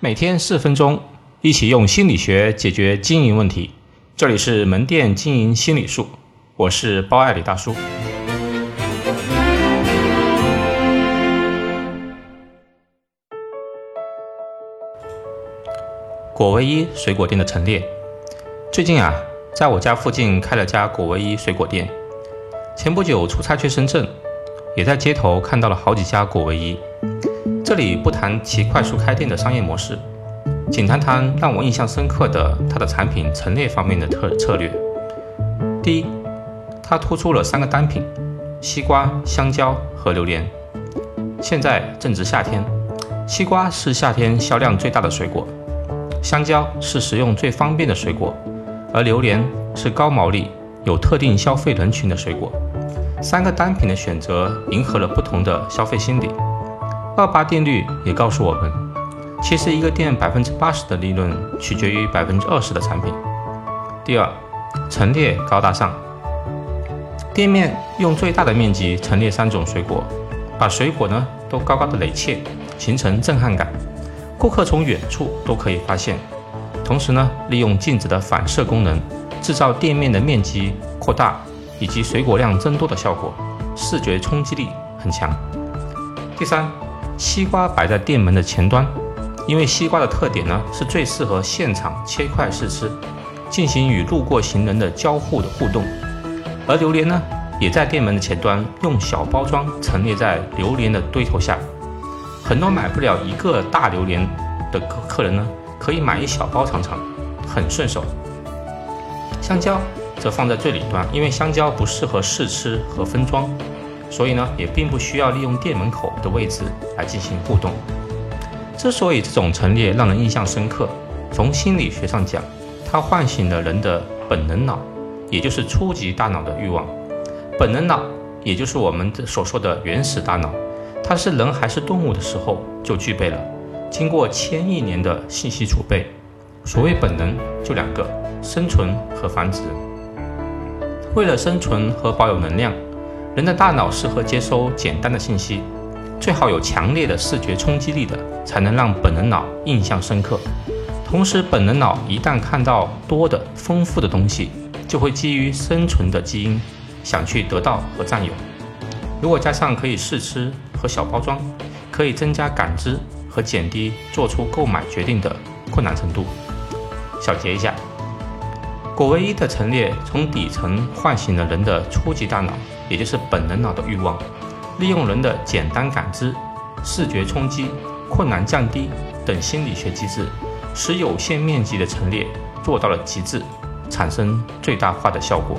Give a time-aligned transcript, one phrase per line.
[0.00, 1.00] 每天四分钟，
[1.40, 3.72] 一起用心理学解决经营问题。
[4.16, 6.06] 这里是门店经营心理术，
[6.54, 7.74] 我是包爱李大叔。
[16.32, 17.82] 果唯一水果店的陈列，
[18.70, 19.12] 最近啊，
[19.52, 21.90] 在我家附近开了家果唯一水果店。
[22.76, 24.08] 前不久出差去深圳，
[24.76, 26.78] 也在街头看到了好几家果唯一。
[27.68, 29.98] 这里不谈其快速开店的商业模式，
[30.72, 34.72] 仅谈谈让我印象深刻的它的产品陈列方面的特策略。
[35.82, 36.06] 第一，
[36.82, 38.02] 它突出了三个单品：
[38.62, 40.48] 西瓜、香蕉和榴莲。
[41.42, 42.64] 现在正值夏天，
[43.26, 45.46] 西瓜是夏天销量最大的水果，
[46.22, 48.34] 香蕉是食用最方便的水果，
[48.94, 49.44] 而榴莲
[49.74, 50.50] 是高毛利、
[50.84, 52.50] 有特定消费人群的水果。
[53.20, 56.30] 三个单品的选择迎合了不同的消费心理。
[57.18, 58.72] 二八定律也告诉我们，
[59.42, 63.12] 其实一个店百分之八十的利润取决于百分之二十的产品。
[64.04, 64.28] 第二，
[64.88, 65.92] 陈列高大上，
[67.34, 70.04] 店面用最大的面积陈列三种水果，
[70.60, 72.44] 把水果呢都高高的垒砌，
[72.78, 73.66] 形成震撼感，
[74.38, 76.16] 顾客从远处都可以发现。
[76.84, 78.96] 同时呢，利用镜子的反射功能，
[79.42, 81.40] 制造店面的面积扩大
[81.80, 83.34] 以及水果量增多的效果，
[83.74, 84.68] 视觉冲击力
[85.00, 85.36] 很强。
[86.38, 86.64] 第三。
[87.18, 88.86] 西瓜摆在店门的前端，
[89.48, 92.88] 因为西瓜的特点呢，是最适合现场切块试吃，
[93.50, 95.84] 进行与路过行人的交互的互动。
[96.68, 97.20] 而榴莲呢，
[97.60, 101.58] 也在店门的前端，用小包装陈列在榴莲的堆头下。
[102.44, 104.24] 很多买不了一个大榴莲
[104.70, 105.44] 的客客人呢，
[105.76, 107.00] 可以买一小包尝尝，
[107.48, 108.04] 很顺手。
[109.42, 109.80] 香蕉
[110.20, 113.50] 则放在最里端，因为香蕉不适合试吃和分装。
[114.10, 116.62] 所以呢，也并不需要利用店门口的位置
[116.96, 117.72] 来进行互动。
[118.76, 120.88] 之所以这种陈列让人印象深刻，
[121.32, 122.42] 从心理学上讲，
[122.90, 124.78] 它唤醒了人的本能脑，
[125.30, 126.86] 也就是初级大脑的欲望。
[127.58, 128.00] 本能脑，
[128.44, 130.50] 也就是我们所说的原始大脑，
[131.02, 133.38] 它是人还是动物的时候就具备了，
[133.90, 136.06] 经过千亿年的信息储备。
[136.64, 138.08] 所谓本能，就两个：
[138.42, 139.60] 生存和繁殖。
[141.14, 142.72] 为了生存和保有能量。
[143.38, 145.62] 人的大脑适合接收简单的信息，
[146.18, 150.40] 最好有强烈的视觉冲击力的，才能让本能脑印象深刻。
[151.06, 154.50] 同时，本能脑一旦看到多的、丰富的东西，
[154.88, 156.60] 就会基于生存的基因，
[157.04, 158.32] 想去得到和占有。
[159.22, 161.38] 如果加上可以试吃和小包装，
[161.92, 162.98] 可以增加感知
[163.30, 165.36] 和减低做出购买决定的
[165.70, 166.24] 困难程度。
[167.22, 167.72] 小结一下。
[168.96, 172.52] 果唯一的陈列从底层唤醒了人的初级大脑，
[172.88, 174.18] 也就是本能脑的欲望，
[174.78, 176.34] 利用人的简单感知、
[176.84, 177.70] 视觉冲击、
[178.08, 178.90] 困难降低
[179.26, 180.26] 等心理学机制，
[180.74, 182.26] 使有限面积的陈列
[182.62, 183.42] 做到了极致，
[183.90, 185.58] 产生最大化的效果。